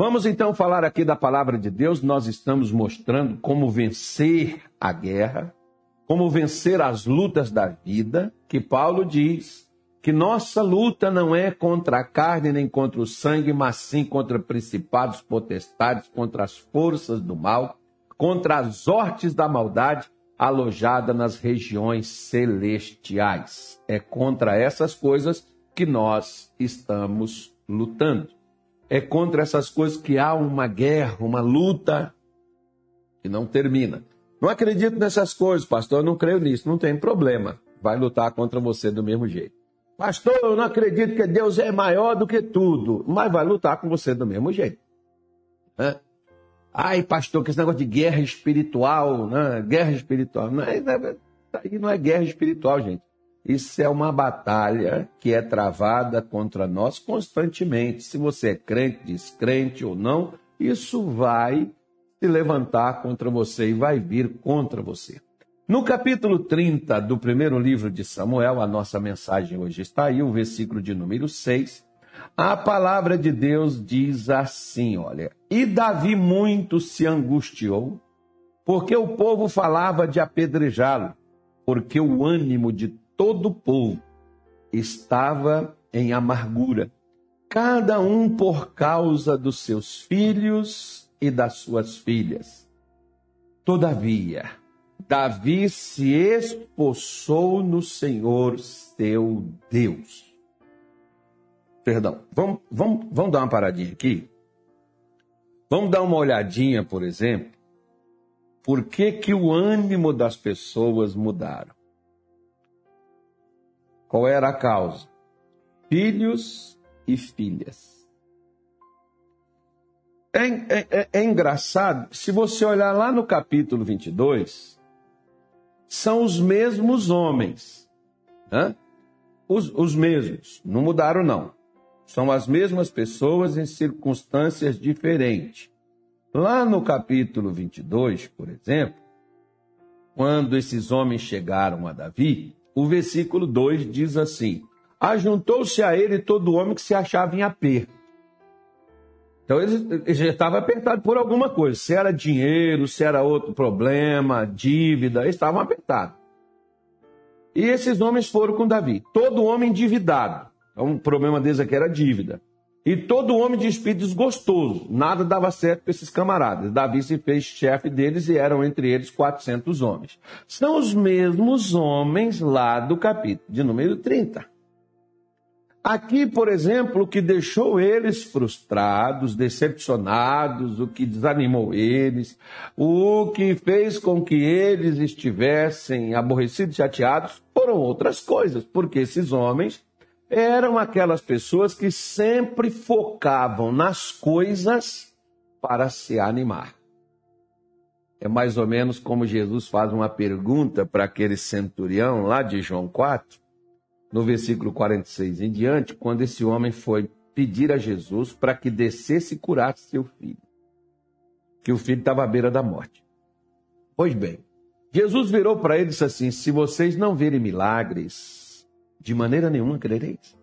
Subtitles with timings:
[0.00, 2.00] Vamos então falar aqui da palavra de Deus.
[2.00, 5.54] Nós estamos mostrando como vencer a guerra,
[6.06, 9.68] como vencer as lutas da vida, que Paulo diz
[10.00, 14.38] que nossa luta não é contra a carne nem contra o sangue, mas sim contra
[14.38, 17.76] principados, potestades, contra as forças do mal,
[18.16, 23.78] contra as hortes da maldade alojada nas regiões celestiais.
[23.86, 28.39] É contra essas coisas que nós estamos lutando.
[28.90, 32.12] É contra essas coisas que há uma guerra, uma luta
[33.22, 34.04] que não termina.
[34.42, 36.68] Não acredito nessas coisas, pastor, eu não creio nisso.
[36.68, 37.58] Não tem problema.
[37.80, 39.54] Vai lutar contra você do mesmo jeito.
[39.96, 43.88] Pastor, eu não acredito que Deus é maior do que tudo, mas vai lutar com
[43.88, 44.78] você do mesmo jeito.
[45.76, 45.96] Né?
[46.72, 49.60] Ai, pastor, que esse negócio de guerra espiritual, né?
[49.60, 50.50] guerra espiritual.
[50.50, 51.16] Não é, não é,
[51.52, 53.02] aí não é guerra espiritual, gente.
[53.44, 58.02] Isso é uma batalha que é travada contra nós constantemente.
[58.02, 61.70] Se você é crente, descrente ou não, isso vai
[62.18, 65.20] se levantar contra você e vai vir contra você.
[65.66, 70.32] No capítulo 30 do primeiro livro de Samuel, a nossa mensagem hoje está aí, o
[70.32, 71.84] versículo de número 6.
[72.36, 78.00] A palavra de Deus diz assim: olha, e Davi muito se angustiou,
[78.64, 81.14] porque o povo falava de apedrejá-lo,
[81.64, 82.88] porque o ânimo de
[83.20, 84.02] todo o povo
[84.72, 86.90] estava em amargura,
[87.50, 92.66] cada um por causa dos seus filhos e das suas filhas.
[93.62, 94.50] Todavia,
[95.06, 100.34] Davi se espoçou no Senhor seu Deus.
[101.84, 104.30] Perdão, vamos, vamos, vamos dar uma paradinha aqui?
[105.68, 107.52] Vamos dar uma olhadinha, por exemplo,
[108.62, 111.79] por que, que o ânimo das pessoas mudaram.
[114.10, 115.06] Qual era a causa?
[115.88, 118.10] Filhos e filhas.
[120.32, 124.80] É, é, é, é engraçado, se você olhar lá no capítulo 22,
[125.88, 127.88] são os mesmos homens.
[128.50, 128.74] Né?
[129.48, 131.54] Os, os mesmos, não mudaram, não.
[132.04, 135.70] São as mesmas pessoas em circunstâncias diferentes.
[136.34, 139.00] Lá no capítulo 22, por exemplo,
[140.16, 144.62] quando esses homens chegaram a Davi, o versículo 2 diz assim:
[144.98, 148.00] Ajuntou-se a ele todo homem que se achava em aperto
[149.50, 151.76] então ele, ele já estava apertado por alguma coisa.
[151.76, 156.14] Se era dinheiro, se era outro problema, dívida, eles estavam apertados.
[157.52, 159.02] E esses homens foram com Davi.
[159.12, 160.48] Todo homem endividado.
[160.70, 162.40] Então, o problema deles aqui era dívida.
[162.84, 164.86] E todo homem de espírito desgostoso.
[164.88, 166.72] Nada dava certo para esses camaradas.
[166.72, 170.18] Davi se fez chefe deles e eram entre eles 400 homens.
[170.48, 174.46] São os mesmos homens lá do capítulo de número 30.
[175.82, 182.38] Aqui, por exemplo, o que deixou eles frustrados, decepcionados, o que desanimou eles,
[182.76, 189.82] o que fez com que eles estivessem aborrecidos, chateados, foram outras coisas, porque esses homens
[190.30, 195.12] eram aquelas pessoas que sempre focavam nas coisas
[195.60, 196.74] para se animar.
[198.20, 202.86] É mais ou menos como Jesus faz uma pergunta para aquele centurião lá de João
[202.86, 203.40] 4
[204.12, 209.34] no versículo 46 em diante, quando esse homem foi pedir a Jesus para que descesse
[209.34, 210.36] e curasse seu filho.
[211.62, 213.04] Que o filho estava à beira da morte.
[213.96, 214.40] Pois bem,
[214.92, 218.39] Jesus virou para ele e disse assim: Se vocês não verem milagres,
[219.00, 220.38] de maneira nenhuma crereis.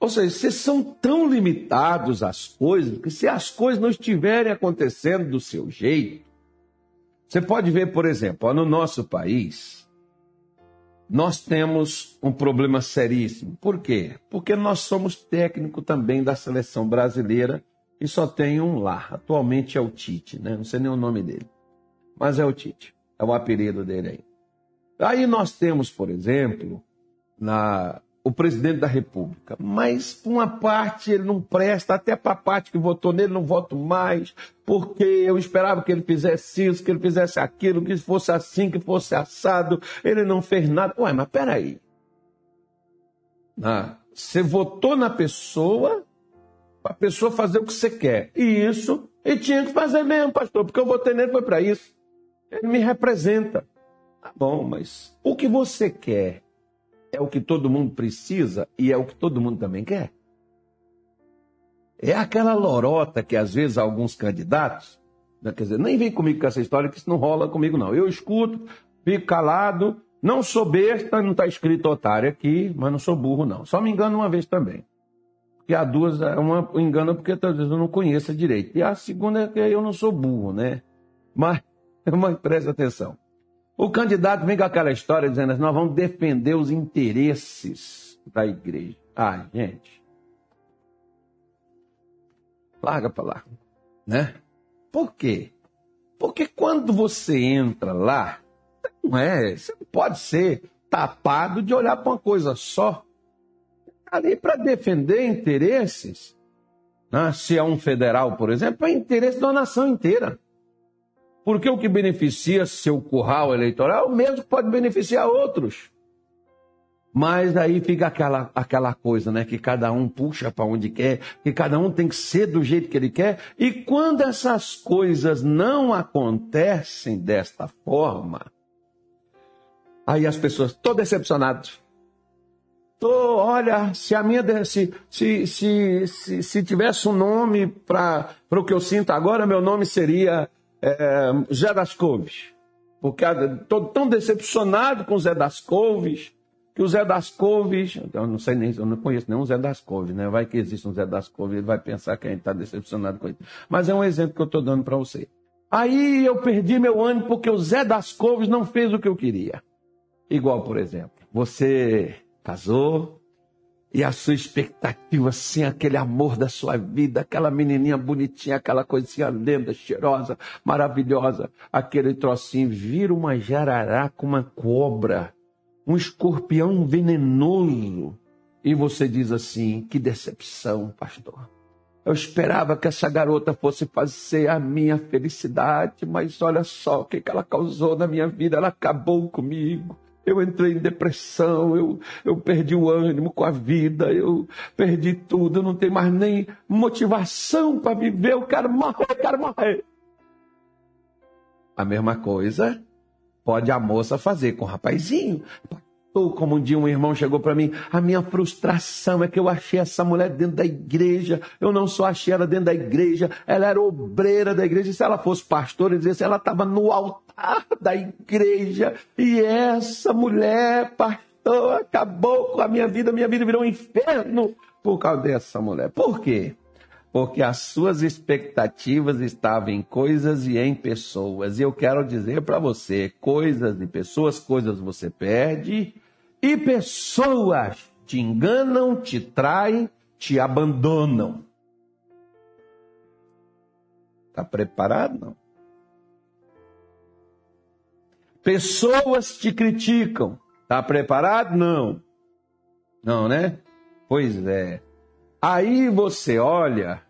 [0.00, 5.30] Ou seja, vocês são tão limitados às coisas que se as coisas não estiverem acontecendo
[5.30, 6.28] do seu jeito,
[7.28, 9.88] você pode ver, por exemplo, no nosso país,
[11.08, 13.56] nós temos um problema seríssimo.
[13.60, 14.18] Por quê?
[14.28, 17.62] Porque nós somos técnico também da seleção brasileira
[18.00, 19.06] e só tem um lá.
[19.10, 20.56] Atualmente é o Tite, né?
[20.56, 21.48] Não sei nem o nome dele.
[22.18, 22.94] Mas é o Tite.
[23.18, 24.31] É o apelido dele aí.
[25.02, 26.82] Aí nós temos, por exemplo,
[27.38, 29.56] na o presidente da República.
[29.58, 33.74] Mas, uma parte, ele não presta, até para a parte que votou nele, não voto
[33.74, 34.34] mais,
[34.64, 38.78] porque eu esperava que ele fizesse isso, que ele fizesse aquilo, que fosse assim, que
[38.78, 39.80] fosse assado.
[40.04, 40.94] Ele não fez nada.
[40.98, 41.80] Ué, mas peraí.
[43.60, 46.04] Ah, você votou na pessoa
[46.82, 48.30] para a pessoa fazer o que você quer.
[48.36, 51.92] E isso, e tinha que fazer mesmo, pastor, porque eu votei nele foi para isso.
[52.50, 53.64] Ele me representa.
[54.22, 56.44] Tá bom, mas o que você quer
[57.12, 60.12] é o que todo mundo precisa e é o que todo mundo também quer.
[61.98, 65.00] É aquela lorota que às vezes alguns candidatos,
[65.42, 67.92] né, quer dizer, nem vem comigo com essa história que isso não rola comigo não.
[67.92, 68.64] Eu escuto,
[69.04, 73.64] fico calado, não sou besta, não está escrito otário aqui, mas não sou burro não.
[73.64, 74.84] Só me engano uma vez também.
[75.66, 78.78] que a duas, uma engana porque talvez eu não conheça direito.
[78.78, 80.82] E a segunda é que eu não sou burro, né?
[81.34, 81.60] Mas,
[82.06, 83.16] mas presta atenção.
[83.82, 88.96] O candidato vem com aquela história dizendo assim, nós vamos defender os interesses da igreja.
[89.16, 90.00] Ah, gente.
[92.80, 93.44] Larga para lá,
[94.06, 94.36] né?
[94.92, 95.52] Por quê?
[96.16, 98.38] Porque quando você entra lá,
[99.02, 103.04] não é, você não pode ser tapado de olhar para uma coisa só
[104.08, 106.38] ali para defender interesses.
[107.10, 107.32] Né?
[107.32, 110.38] Se é um federal, por exemplo, é interesse da nação inteira.
[111.44, 115.90] Porque o que beneficia seu curral eleitoral, é mesmo pode beneficiar outros.
[117.14, 119.44] Mas aí fica aquela, aquela coisa, né?
[119.44, 122.88] Que cada um puxa para onde quer, que cada um tem que ser do jeito
[122.88, 123.38] que ele quer.
[123.58, 128.50] E quando essas coisas não acontecem desta forma,
[130.06, 131.68] aí as pessoas, estou decepcionado.
[132.98, 138.64] Tô, olha, se a minha se, se, se, se, se tivesse um nome para o
[138.64, 140.48] que eu sinto agora, meu nome seria
[140.82, 142.52] é, Zé das Couves.
[143.00, 146.32] Porque estou tão decepcionado com o Zé das Couves,
[146.74, 149.80] que o Zé das Couves, eu não sei nem, eu não conheço nenhum Zé das
[149.80, 150.28] Couves, né?
[150.28, 153.18] Vai que existe um Zé das Couves, ele vai pensar que a gente está decepcionado
[153.18, 153.36] com ele.
[153.68, 155.28] Mas é um exemplo que eu estou dando para você.
[155.70, 159.16] Aí eu perdi meu ânimo porque o Zé das Couves não fez o que eu
[159.16, 159.62] queria.
[160.28, 163.21] Igual, por exemplo, você casou,
[163.94, 169.28] e a sua expectativa, assim, aquele amor da sua vida, aquela menininha bonitinha, aquela coisinha
[169.28, 175.34] linda, cheirosa, maravilhosa, aquele trocinho, vira uma jararaca, uma cobra,
[175.86, 178.18] um escorpião venenoso.
[178.64, 181.50] E você diz assim: que decepção, pastor.
[182.04, 187.22] Eu esperava que essa garota fosse fazer a minha felicidade, mas olha só o que
[187.24, 189.96] ela causou na minha vida, ela acabou comigo.
[190.24, 195.58] Eu entrei em depressão, eu, eu perdi o ânimo com a vida, eu perdi tudo,
[195.58, 199.84] eu não tenho mais nem motivação para viver, eu quero morrer, eu quero morrer.
[201.76, 202.80] A mesma coisa
[203.44, 205.42] pode a moça fazer com o rapazinho.
[206.14, 209.48] Ou como um dia um irmão chegou para mim, a minha frustração é que eu
[209.48, 213.66] achei essa mulher dentro da igreja, eu não só achei ela dentro da igreja, ela
[213.66, 217.31] era obreira da igreja, e se ela fosse pastora, dizia assim, ela estava no altar
[217.80, 223.66] da igreja, e essa mulher, pastor, acabou com a minha vida, minha vida virou um
[223.66, 225.90] inferno por causa dessa mulher.
[225.90, 226.54] Por quê?
[227.12, 231.58] Porque as suas expectativas estavam em coisas e em pessoas.
[231.58, 235.94] E eu quero dizer para você, coisas e pessoas, coisas você perde,
[236.40, 239.88] e pessoas te enganam, te traem,
[240.18, 241.44] te abandonam.
[244.30, 245.18] Está preparado?
[245.20, 245.41] Não.
[248.42, 250.38] Pessoas te criticam.
[250.62, 251.56] Está preparado?
[251.56, 252.00] Não.
[253.04, 253.58] Não, né?
[254.08, 254.80] Pois é.
[255.40, 257.02] Aí você olha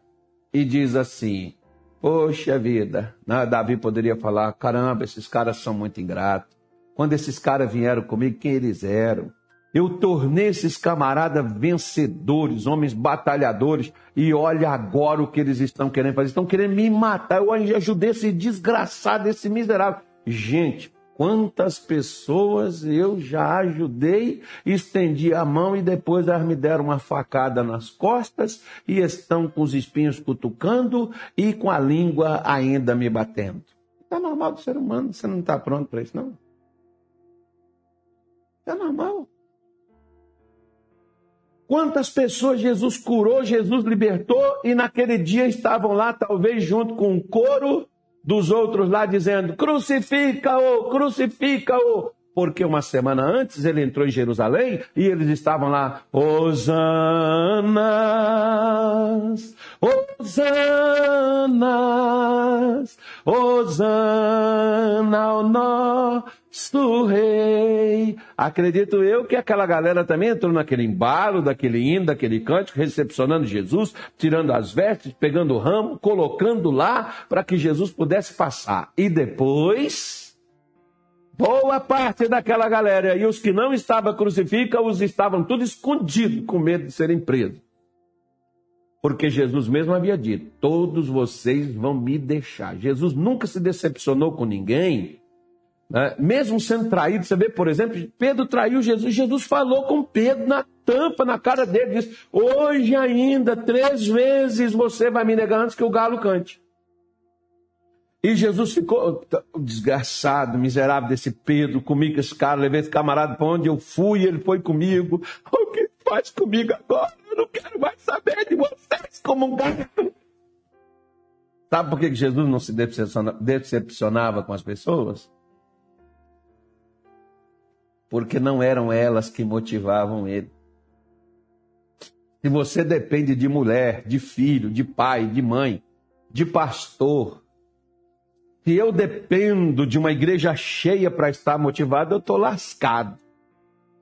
[0.53, 1.55] e diz assim:
[2.01, 3.47] Poxa vida, né?
[3.47, 6.57] Davi poderia falar: caramba, esses caras são muito ingratos.
[6.95, 9.31] Quando esses caras vieram comigo, quem eles eram?
[9.73, 16.15] Eu tornei esses camaradas vencedores, homens batalhadores, e olha agora o que eles estão querendo
[16.15, 16.29] fazer.
[16.29, 17.39] Estão querendo me matar.
[17.39, 20.03] Eu ajudei esse desgraçado, esse miserável.
[20.27, 26.99] Gente, quantas pessoas eu já ajudei, estendi a mão e depois elas me deram uma
[26.99, 33.09] facada nas costas e estão com os espinhos cutucando e com a língua ainda me
[33.09, 33.63] batendo.
[34.03, 36.37] Está normal do ser humano, você não está pronto para isso, não?
[38.67, 39.29] É normal.
[41.67, 47.21] Quantas pessoas Jesus curou, Jesus libertou e naquele dia estavam lá, talvez junto com um
[47.21, 47.89] coro
[48.25, 52.11] dos outros lá dizendo: crucifica-o, crucifica-o.
[52.35, 56.73] Porque uma semana antes ele entrou em Jerusalém e eles estavam lá, Osanas,
[59.79, 60.57] Osanas,
[63.27, 65.43] Osana ao
[66.53, 68.17] nosso rei.
[68.37, 73.95] Acredito eu que aquela galera também entrou naquele embalo, daquele hino, daquele cântico, recepcionando Jesus,
[74.19, 78.93] tirando as vestes, pegando o ramo, colocando lá para que Jesus pudesse passar.
[78.97, 80.21] E depois
[81.35, 86.85] Boa parte daquela galera e os que não estavam crucificados estavam tudo escondidos, com medo
[86.85, 87.59] de serem presos.
[89.01, 92.77] Porque Jesus mesmo havia dito: todos vocês vão me deixar.
[92.77, 95.22] Jesus nunca se decepcionou com ninguém,
[95.93, 96.15] né?
[96.19, 97.25] mesmo sendo traído.
[97.25, 99.15] Você vê, por exemplo, Pedro traiu Jesus.
[99.15, 105.11] Jesus falou com Pedro na tampa, na cara dele: disse, Hoje ainda, três vezes você
[105.11, 106.61] vai me negar antes que o galo cante.
[108.25, 109.27] E Jesus ficou
[109.59, 114.39] desgraçado, miserável desse Pedro, comigo esse cara, levei esse camarada para onde eu fui, ele
[114.39, 115.21] foi comigo.
[115.53, 117.13] O que faz comigo agora?
[117.31, 120.13] eu não quero mais saber de vocês como um gato.
[121.71, 122.73] Sabe por que Jesus não se
[123.41, 125.31] decepcionava com as pessoas?
[128.13, 130.51] Porque não eram elas que motivavam ele.
[132.43, 135.83] Se você depende de mulher, de filho, de pai, de mãe,
[136.31, 137.43] de pastor,
[138.63, 143.19] se eu dependo de uma igreja cheia para estar motivado, eu estou lascado.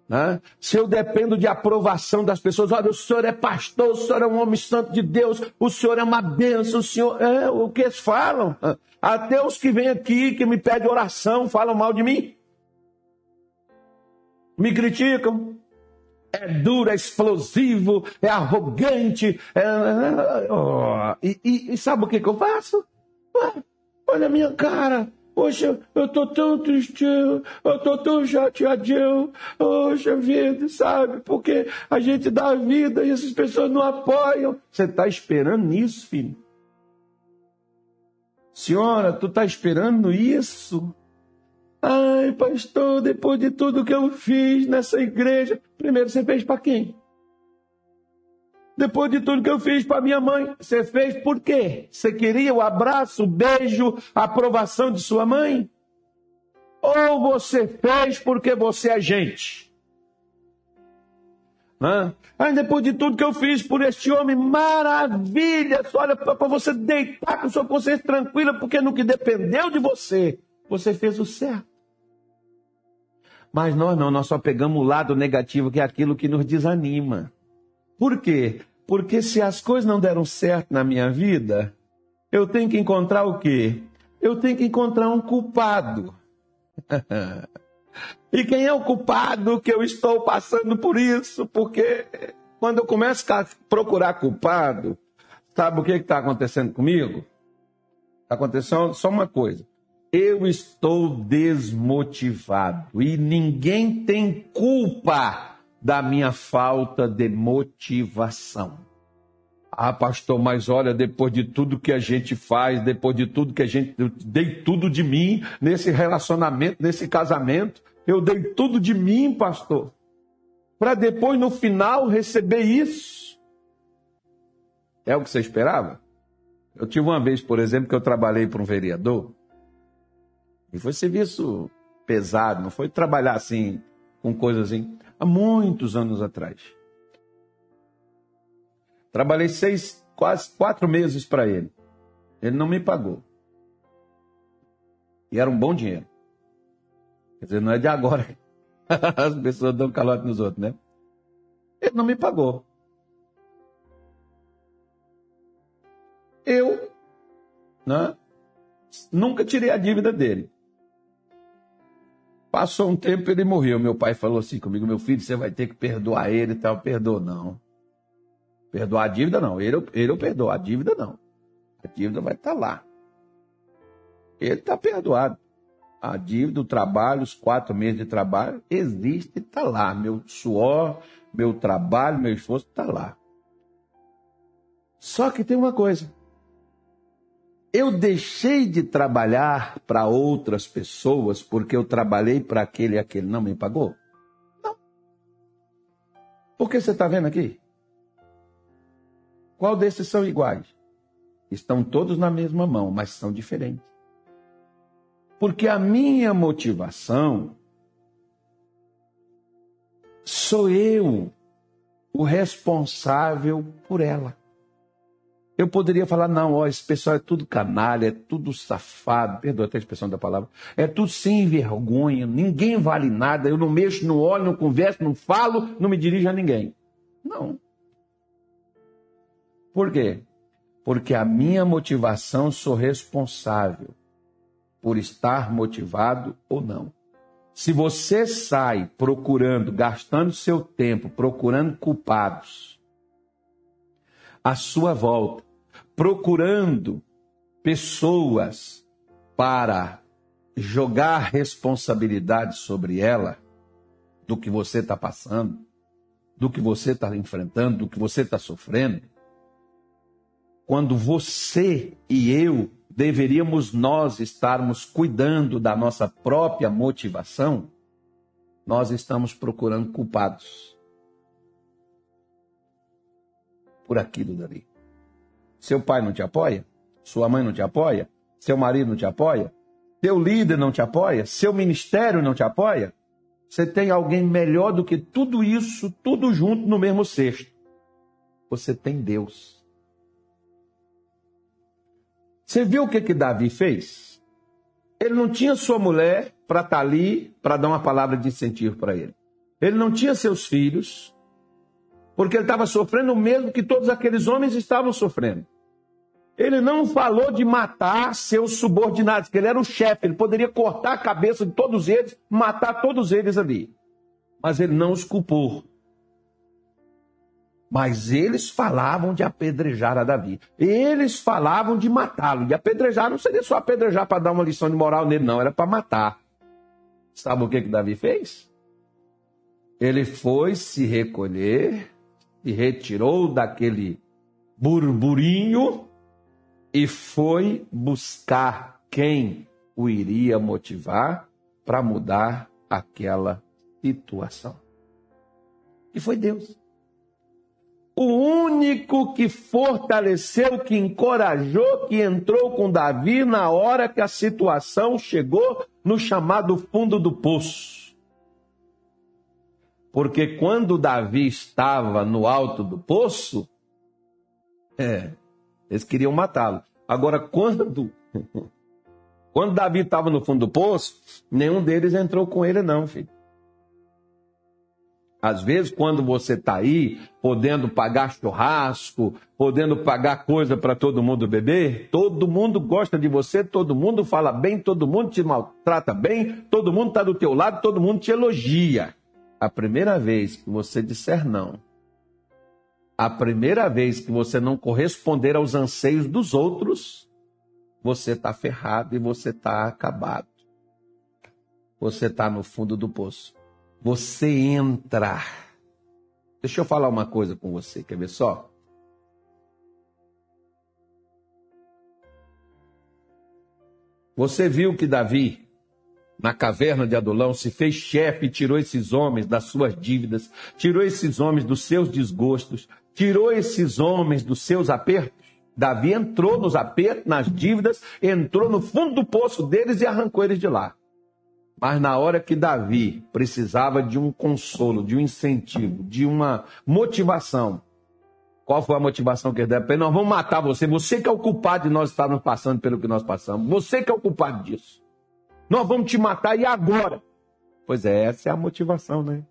[0.08, 0.42] Né?
[0.58, 4.26] Se eu dependo de aprovação das pessoas, olha, o senhor é pastor, o senhor é
[4.26, 7.82] um homem santo de Deus, o senhor é uma bênção, o senhor é o que
[7.82, 8.56] eles falam.
[9.00, 12.39] Até os que vêm aqui, que me pedem oração, falam mal de mim.
[14.60, 15.56] Me criticam.
[16.30, 19.40] É duro, é explosivo, é arrogante.
[19.54, 20.52] É...
[20.52, 21.16] Oh.
[21.22, 22.84] E, e, e, sabe o que, que eu faço?
[24.06, 25.10] Olha a minha cara.
[25.34, 29.32] Poxa, eu tô tão triste, eu tô tão chateadinho.
[29.56, 31.20] Poxa vida, sabe?
[31.20, 34.60] Porque a gente dá vida e essas pessoas não apoiam.
[34.70, 36.36] Você tá esperando nisso, filho?
[38.52, 40.94] Senhora, tu tá esperando isso?
[41.82, 46.94] Ai, pastor, depois de tudo que eu fiz nessa igreja, primeiro você fez para quem?
[48.76, 51.88] Depois de tudo que eu fiz para minha mãe, você fez por quê?
[51.90, 55.70] Você queria o abraço, o beijo, a aprovação de sua mãe?
[56.82, 59.70] Ou você fez porque você é gente?
[62.38, 65.80] Aí depois de tudo que eu fiz por este homem, maravilha!
[65.94, 70.92] Olha, para você deitar com sua consciência tranquila, porque no que dependeu de você, você
[70.92, 71.69] fez o certo.
[73.52, 77.32] Mas nós não, nós só pegamos o lado negativo, que é aquilo que nos desanima.
[77.98, 78.60] Por quê?
[78.86, 81.74] Porque se as coisas não deram certo na minha vida,
[82.30, 83.82] eu tenho que encontrar o quê?
[84.20, 86.14] Eu tenho que encontrar um culpado.
[88.32, 91.46] e quem é o culpado que eu estou passando por isso?
[91.46, 92.06] Porque
[92.58, 94.96] quando eu começo a procurar culpado,
[95.56, 97.24] sabe o que está acontecendo comigo?
[98.22, 99.66] Está acontecendo só uma coisa.
[100.12, 108.78] Eu estou desmotivado e ninguém tem culpa da minha falta de motivação.
[109.70, 113.62] Ah, pastor, mas olha, depois de tudo que a gente faz, depois de tudo que
[113.62, 113.94] a gente.
[113.96, 117.80] Eu dei tudo de mim nesse relacionamento, nesse casamento.
[118.04, 119.92] Eu dei tudo de mim, pastor.
[120.78, 123.38] Para depois, no final, receber isso.
[125.06, 126.00] É o que você esperava?
[126.74, 129.32] Eu tive uma vez, por exemplo, que eu trabalhei para um vereador.
[130.72, 131.70] E foi serviço
[132.06, 133.82] pesado, não foi trabalhar assim,
[134.22, 136.60] com coisas assim há muitos anos atrás.
[139.12, 141.70] Trabalhei seis, quase quatro meses para ele.
[142.40, 143.22] Ele não me pagou.
[145.30, 146.06] E era um bom dinheiro.
[147.38, 148.38] Quer dizer, não é de agora.
[148.88, 150.74] As pessoas dão calote nos outros, né?
[151.80, 152.64] Ele não me pagou.
[156.44, 156.90] Eu
[157.86, 158.16] né,
[159.12, 160.50] nunca tirei a dívida dele.
[162.50, 163.78] Passou um tempo, ele morreu.
[163.78, 166.80] Meu pai falou assim comigo: meu filho, você vai ter que perdoar ele e tal.
[166.80, 167.60] Perdoa, não.
[168.72, 169.60] Perdoar a dívida, não.
[169.60, 171.18] Ele, ele eu perdoo, a dívida, não.
[171.82, 172.84] A dívida vai estar tá lá.
[174.40, 175.38] Ele está perdoado.
[176.00, 179.94] A dívida, o trabalho, os quatro meses de trabalho, existe e está lá.
[179.94, 181.02] Meu suor,
[181.32, 183.16] meu trabalho, meu esforço está lá.
[184.98, 186.10] Só que tem uma coisa
[187.72, 193.40] eu deixei de trabalhar para outras pessoas porque eu trabalhei para aquele e aquele não
[193.40, 193.94] me pagou?
[194.62, 194.76] Não.
[196.58, 197.60] Por que você está vendo aqui?
[199.56, 200.66] Qual desses são iguais?
[201.50, 203.84] Estão todos na mesma mão, mas são diferentes.
[205.38, 207.56] Porque a minha motivação
[210.24, 211.32] sou eu
[212.12, 214.36] o responsável por ela.
[215.60, 219.76] Eu poderia falar, não, ó, esse pessoal é tudo canalha, é tudo safado, perdoa até
[219.76, 224.16] a expressão da palavra, é tudo sem vergonha, ninguém vale nada, eu não mexo, não
[224.16, 226.74] olho, não converso, não falo, não me dirijo a ninguém.
[227.22, 227.60] Não.
[229.74, 230.22] Por quê?
[230.82, 233.90] Porque a minha motivação sou responsável
[234.80, 236.90] por estar motivado ou não.
[237.52, 242.80] Se você sai procurando, gastando seu tempo, procurando culpados
[244.42, 245.49] à sua volta,
[246.00, 247.02] procurando
[247.62, 248.82] pessoas
[249.36, 250.02] para
[250.56, 253.36] jogar responsabilidade sobre ela
[254.26, 255.58] do que você está passando,
[256.38, 259.02] do que você está enfrentando, do que você está sofrendo,
[260.64, 267.70] quando você e eu deveríamos nós estarmos cuidando da nossa própria motivação,
[268.66, 270.74] nós estamos procurando culpados.
[273.86, 274.69] por aquilo dali.
[275.60, 276.64] Seu pai não te apoia?
[277.04, 278.08] Sua mãe não te apoia?
[278.40, 279.52] Seu marido não te apoia?
[280.02, 281.26] Seu líder não te apoia?
[281.26, 282.94] Seu ministério não te apoia?
[283.48, 287.52] Você tem alguém melhor do que tudo isso, tudo junto no mesmo cesto.
[288.48, 289.60] Você tem Deus.
[292.46, 294.20] Você viu o que, que Davi fez?
[294.98, 298.76] Ele não tinha sua mulher para estar tá ali para dar uma palavra de incentivo
[298.76, 299.14] para ele.
[299.60, 301.14] Ele não tinha seus filhos,
[302.20, 305.46] porque ele estava sofrendo o mesmo que todos aqueles homens estavam sofrendo.
[306.36, 310.92] Ele não falou de matar seus subordinados, que ele era o chefe, ele poderia cortar
[310.92, 313.74] a cabeça de todos eles, matar todos eles ali.
[314.42, 315.64] Mas ele não os culpou.
[317.70, 320.38] Mas eles falavam de apedrejar a Davi.
[320.58, 322.44] Eles falavam de matá-lo.
[322.44, 325.52] De apedrejar não seria só apedrejar para dar uma lição de moral nele, não, era
[325.52, 326.18] para matar.
[327.14, 328.46] Sabe o que, que Davi fez?
[329.80, 331.90] Ele foi se recolher,
[332.44, 334.00] e retirou daquele
[334.56, 335.88] burburinho
[336.72, 341.28] e foi buscar quem o iria motivar
[341.64, 343.42] para mudar aquela
[343.82, 344.56] situação.
[345.94, 346.56] E foi Deus.
[347.96, 354.98] O único que fortaleceu, que encorajou, que entrou com Davi na hora que a situação
[354.98, 357.79] chegou no chamado fundo do poço.
[359.92, 363.48] Porque quando Davi estava no alto do poço,
[364.78, 365.10] é,
[365.68, 366.62] eles queriam matá-lo.
[366.86, 367.90] Agora, quando
[369.32, 373.08] quando Davi estava no fundo do poço, nenhum deles entrou com ele, não, filho.
[375.22, 381.28] Às vezes, quando você está aí, podendo pagar churrasco, podendo pagar coisa para todo mundo
[381.28, 386.46] beber, todo mundo gosta de você, todo mundo fala bem, todo mundo te maltrata bem,
[386.50, 388.94] todo mundo está do teu lado, todo mundo te elogia.
[389.40, 391.58] A primeira vez que você disser não,
[392.96, 397.10] a primeira vez que você não corresponder aos anseios dos outros,
[397.82, 400.28] você está ferrado e você está acabado.
[401.80, 403.34] Você está no fundo do poço.
[403.80, 405.22] Você entra.
[406.42, 408.50] Deixa eu falar uma coisa com você, quer ver só?
[414.14, 415.49] Você viu que Davi
[416.22, 420.82] na caverna de Adulão, se fez chefe e tirou esses homens das suas dívidas, tirou
[420.82, 425.18] esses homens dos seus desgostos, tirou esses homens dos seus apertos.
[425.56, 430.38] Davi entrou nos apertos, nas dívidas, entrou no fundo do poço deles e arrancou eles
[430.38, 430.74] de lá.
[431.60, 437.60] Mas na hora que Davi precisava de um consolo, de um incentivo, de uma motivação,
[438.46, 439.78] qual foi a motivação que ele deu?
[439.78, 440.66] Nós vamos matar você.
[440.66, 443.48] Você que é o culpado de nós estarmos passando pelo que nós passamos.
[443.48, 444.82] Você que é o culpado disso.
[445.50, 447.02] Nós vamos te matar e agora?
[447.66, 449.26] Pois é, essa é a motivação, né?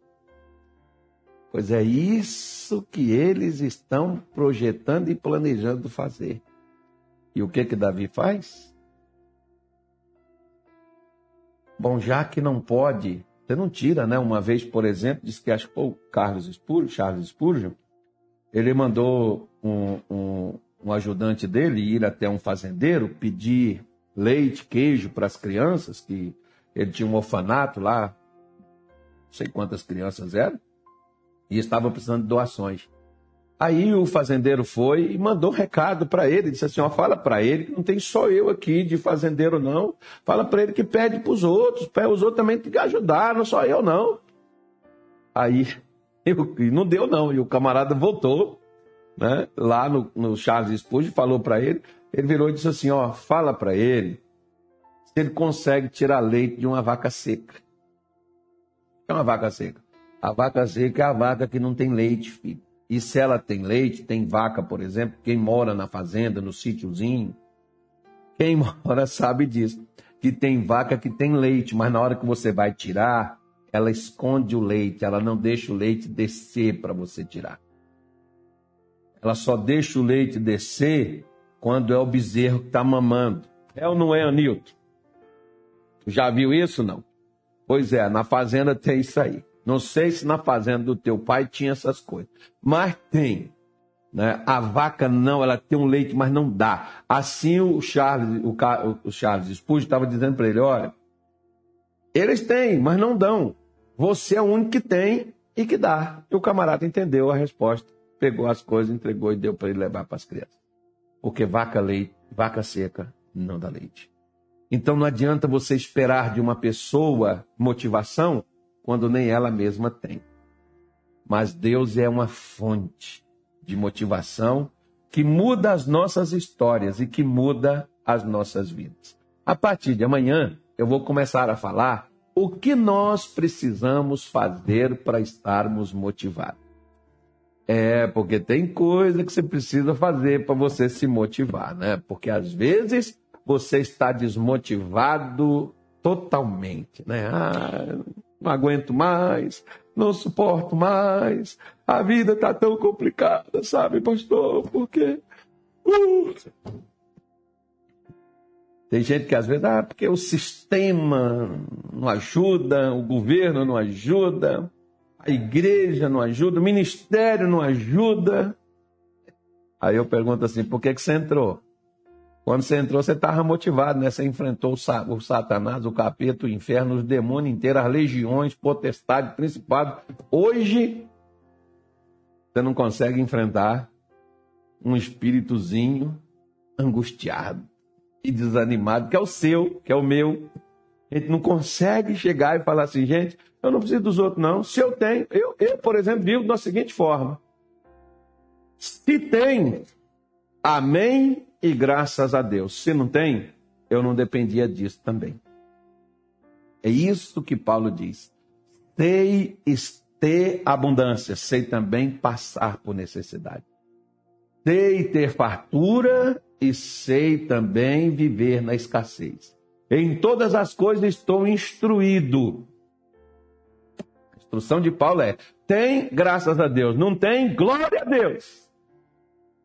[1.49, 6.41] Pois é isso que eles estão projetando e planejando fazer.
[7.33, 8.75] E o que que Davi faz?
[11.79, 14.19] Bom, já que não pode, você não tira, né?
[14.19, 17.71] Uma vez, por exemplo, disse que acho que o Carlos Spurgeon, Charles Spurgeon,
[18.53, 23.85] ele mandou um, um, um ajudante dele ir até um fazendeiro pedir
[24.19, 26.35] leite, queijo para as crianças, que
[26.75, 28.13] ele tinha um orfanato lá,
[28.57, 30.59] não sei quantas crianças eram,
[31.49, 32.89] e estava precisando de doações.
[33.57, 37.41] Aí o fazendeiro foi e mandou um recado para ele, disse assim, ó, fala para
[37.41, 41.19] ele que não tem só eu aqui de fazendeiro não, fala para ele que pede
[41.19, 44.19] para os outros, os outros também têm que ajudar, não só eu não.
[45.33, 45.67] Aí,
[46.25, 48.59] eu, não deu não, e o camarada voltou,
[49.17, 51.81] né, lá no, no Charles Spurgeon, falou para ele,
[52.13, 54.21] ele virou e disse assim: ó, fala para ele
[55.05, 57.55] se ele consegue tirar leite de uma vaca seca.
[59.07, 59.81] É uma vaca seca.
[60.21, 62.61] A vaca seca é a vaca que não tem leite, filho.
[62.89, 67.35] E se ela tem leite, tem vaca, por exemplo, quem mora na fazenda, no sítiozinho,
[68.37, 69.85] quem mora sabe disso.
[70.19, 73.39] Que tem vaca que tem leite, mas na hora que você vai tirar,
[73.71, 77.59] ela esconde o leite, ela não deixa o leite descer para você tirar.
[79.21, 81.25] Ela só deixa o leite descer
[81.59, 83.47] quando é o bezerro que está mamando.
[83.75, 84.73] É ou não é, Anilton?
[86.07, 87.03] Já viu isso, não?
[87.67, 89.43] Pois é, na fazenda tem isso aí.
[89.65, 93.53] Não sei se na fazenda do teu pai tinha essas coisas, mas tem.
[94.11, 94.41] Né?
[94.45, 97.03] A vaca não, ela tem um leite, mas não dá.
[97.07, 98.57] Assim o Charles, o,
[99.03, 100.93] o Charles Spurgeon estava dizendo para ele, olha,
[102.13, 103.55] eles têm, mas não dão.
[103.95, 106.23] Você é o único que tem e que dá.
[106.31, 107.87] E o camarada entendeu a resposta,
[108.19, 110.58] pegou as coisas, entregou e deu para ele levar para as crianças
[111.21, 114.11] porque vaca, leite, vaca seca não dá leite.
[114.71, 118.43] Então não adianta você esperar de uma pessoa motivação
[118.83, 120.21] quando nem ela mesma tem.
[121.27, 123.25] Mas Deus é uma fonte
[123.63, 124.71] de motivação
[125.11, 129.17] que muda as nossas histórias e que muda as nossas vidas.
[129.45, 135.19] A partir de amanhã, eu vou começar a falar o que nós precisamos fazer para
[135.19, 136.68] estarmos motivados.
[137.71, 142.01] É, porque tem coisa que você precisa fazer para você se motivar, né?
[142.07, 147.27] Porque às vezes você está desmotivado totalmente, né?
[147.31, 147.95] Ah,
[148.41, 149.63] não aguento mais,
[149.95, 154.67] não suporto mais, a vida está tão complicada, sabe, pastor?
[154.71, 155.19] Porque.
[155.85, 156.33] Uh...
[158.89, 161.55] Tem gente que às vezes, ah, porque o sistema
[161.93, 164.71] não ajuda, o governo não ajuda,
[165.19, 168.57] a igreja não ajuda, o ministério não ajuda.
[169.79, 171.61] Aí eu pergunto assim, por que, que você entrou?
[172.45, 174.09] Quando você entrou, você estava motivado, né?
[174.09, 180.01] Você enfrentou o Satanás, o capeta, o inferno, os demônios inteiros, as legiões, potestade, principado.
[180.31, 181.05] Hoje,
[182.51, 183.89] você não consegue enfrentar
[184.83, 186.17] um espíritozinho
[186.77, 187.67] angustiado
[188.23, 190.49] e desanimado, que é o seu, que é o meu.
[191.11, 194.63] A gente não consegue chegar e falar assim, gente, eu não preciso dos outros, não.
[194.63, 197.39] Se eu tenho, eu, eu por exemplo, vivo da seguinte forma.
[198.77, 199.83] Se tem,
[200.63, 202.81] amém e graças a Deus.
[202.81, 203.49] Se não tem,
[203.89, 205.39] eu não dependia disso também.
[206.81, 208.31] É isso que Paulo diz.
[208.97, 209.57] Sei
[210.19, 213.63] ter abundância, sei também passar por necessidade.
[214.65, 219.57] Sei ter fartura e sei também viver na escassez.
[219.89, 222.67] Em todas as coisas estou instruído.
[224.49, 226.97] Instrução de Paulo é: tem, graças a Deus.
[226.97, 228.67] Não tem, glória a Deus.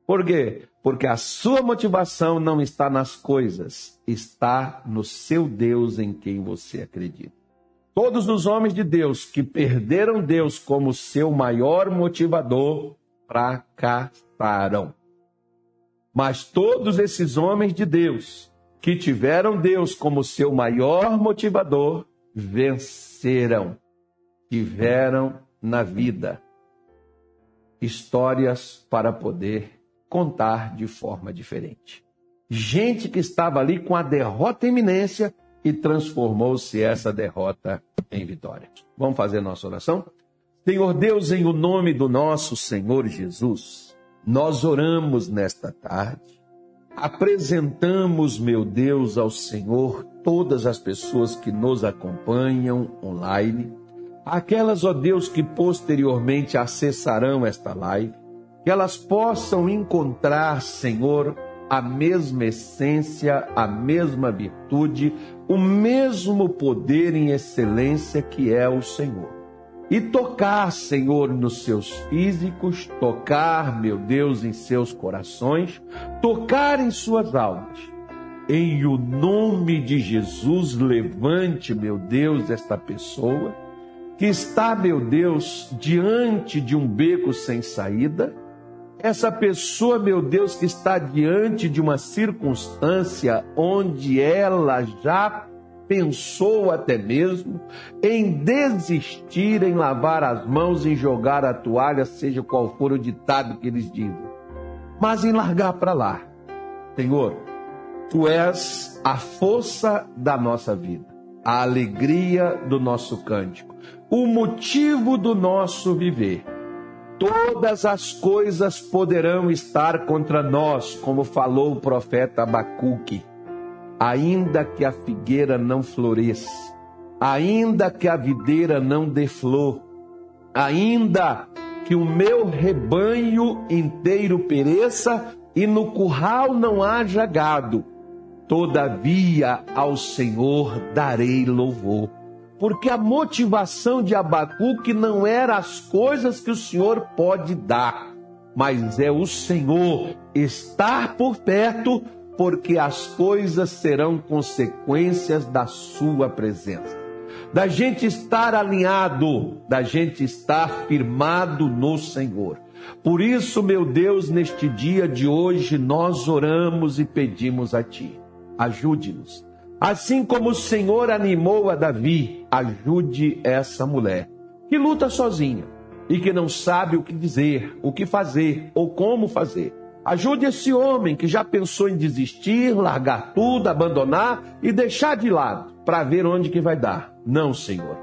[0.06, 0.68] Por quê?
[0.82, 6.82] Porque a sua motivação não está nas coisas, está no seu Deus em quem você
[6.82, 7.32] acredita.
[7.94, 14.92] Todos os homens de Deus que perderam Deus como seu maior motivador fracassaram.
[16.12, 23.78] Mas todos esses homens de Deus que tiveram Deus como seu maior motivador venceram,
[24.54, 26.40] tiveram na vida
[27.80, 32.04] histórias para poder contar de forma diferente.
[32.48, 38.70] Gente que estava ali com a derrota iminência e transformou-se essa derrota em vitória.
[38.96, 40.04] Vamos fazer nossa oração?
[40.64, 46.40] Senhor Deus, em o nome do nosso Senhor Jesus, nós oramos nesta tarde,
[46.96, 53.83] apresentamos, meu Deus, ao Senhor todas as pessoas que nos acompanham online,
[54.24, 58.14] aquelas, ó Deus, que posteriormente acessarão esta live,
[58.64, 61.36] que elas possam encontrar, Senhor,
[61.68, 65.12] a mesma essência, a mesma virtude,
[65.48, 69.32] o mesmo poder em excelência que é o Senhor.
[69.90, 75.80] E tocar, Senhor, nos seus físicos, tocar, meu Deus, em seus corações,
[76.22, 77.78] tocar em suas almas.
[78.48, 83.63] Em o nome de Jesus, levante, meu Deus, esta pessoa
[84.16, 88.34] que está, meu Deus, diante de um beco sem saída?
[88.98, 95.46] Essa pessoa, meu Deus, que está diante de uma circunstância onde ela já
[95.86, 97.60] pensou até mesmo
[98.02, 103.58] em desistir, em lavar as mãos, em jogar a toalha, seja qual for o ditado
[103.58, 104.16] que eles dizem,
[105.00, 106.22] mas em largar para lá.
[106.96, 107.36] Senhor,
[108.10, 111.06] tu és a força da nossa vida,
[111.44, 113.74] a alegria do nosso cântico,
[114.10, 116.44] o motivo do nosso viver
[117.18, 123.24] todas as coisas poderão estar contra nós, como falou o profeta Abacuque.
[123.98, 126.50] Ainda que a figueira não floresça,
[127.20, 129.80] ainda que a videira não dê flor,
[130.52, 131.48] ainda
[131.86, 137.84] que o meu rebanho inteiro pereça e no curral não haja gado,
[138.48, 142.10] todavia ao Senhor darei louvor
[142.64, 148.14] porque a motivação de Abacuque não era as coisas que o Senhor pode dar,
[148.56, 152.02] mas é o Senhor estar por perto,
[152.38, 156.96] porque as coisas serão consequências da sua presença.
[157.52, 162.58] Da gente estar alinhado, da gente estar firmado no Senhor.
[163.02, 168.18] Por isso, meu Deus, neste dia de hoje, nós oramos e pedimos a Ti.
[168.56, 169.44] Ajude-nos
[169.86, 174.30] Assim como o Senhor animou a Davi, ajude essa mulher
[174.66, 175.66] que luta sozinha
[176.08, 179.74] e que não sabe o que dizer, o que fazer ou como fazer.
[180.02, 185.74] Ajude esse homem que já pensou em desistir, largar tudo, abandonar e deixar de lado
[185.84, 187.14] para ver onde que vai dar.
[187.26, 187.98] Não, Senhor.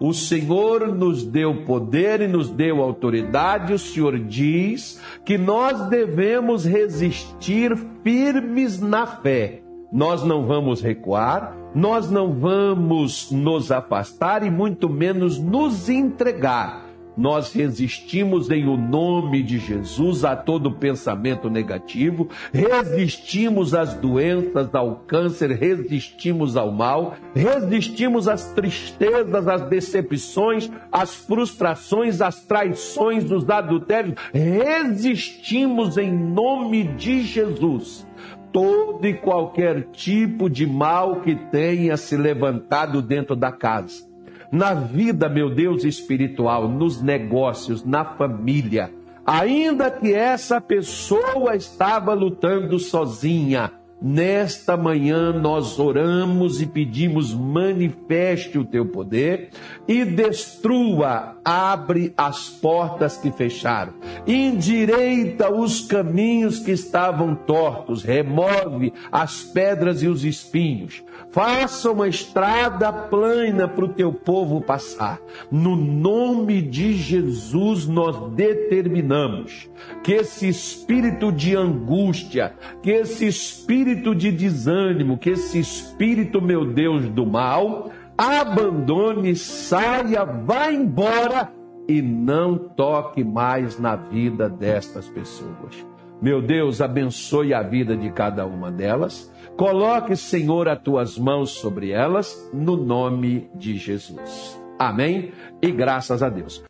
[0.00, 3.72] O Senhor nos deu poder e nos deu autoridade.
[3.72, 9.62] O Senhor diz que nós devemos resistir firmes na fé.
[9.92, 16.90] Nós não vamos recuar, nós não vamos nos afastar e muito menos nos entregar.
[17.16, 24.96] Nós resistimos em o nome de Jesus a todo pensamento negativo, resistimos às doenças, ao
[25.06, 34.14] câncer, resistimos ao mal, resistimos às tristezas, às decepções, às frustrações, às traições, dos adultérios,
[34.32, 38.08] resistimos em nome de Jesus
[38.52, 44.10] todo e qualquer tipo de mal que tenha se levantado dentro da casa
[44.50, 48.92] na vida, meu Deus, espiritual, nos negócios, na família.
[49.24, 58.64] Ainda que essa pessoa estava lutando sozinha, Nesta manhã nós oramos e pedimos: manifeste o
[58.64, 59.50] teu poder
[59.86, 69.42] e destrua, abre as portas que fecharam, endireita os caminhos que estavam tortos, remove as
[69.42, 75.18] pedras e os espinhos, faça uma estrada plana para o teu povo passar.
[75.50, 79.68] No nome de Jesus nós determinamos
[80.04, 87.08] que esse espírito de angústia, que esse espírito de desânimo, que esse espírito, meu Deus,
[87.08, 91.50] do mal, abandone, saia, vá embora
[91.88, 95.86] e não toque mais na vida destas pessoas.
[96.20, 99.32] Meu Deus, abençoe a vida de cada uma delas.
[99.56, 104.60] Coloque, Senhor, as tuas mãos sobre elas, no nome de Jesus.
[104.78, 105.32] Amém?
[105.62, 106.58] E graças a Deus.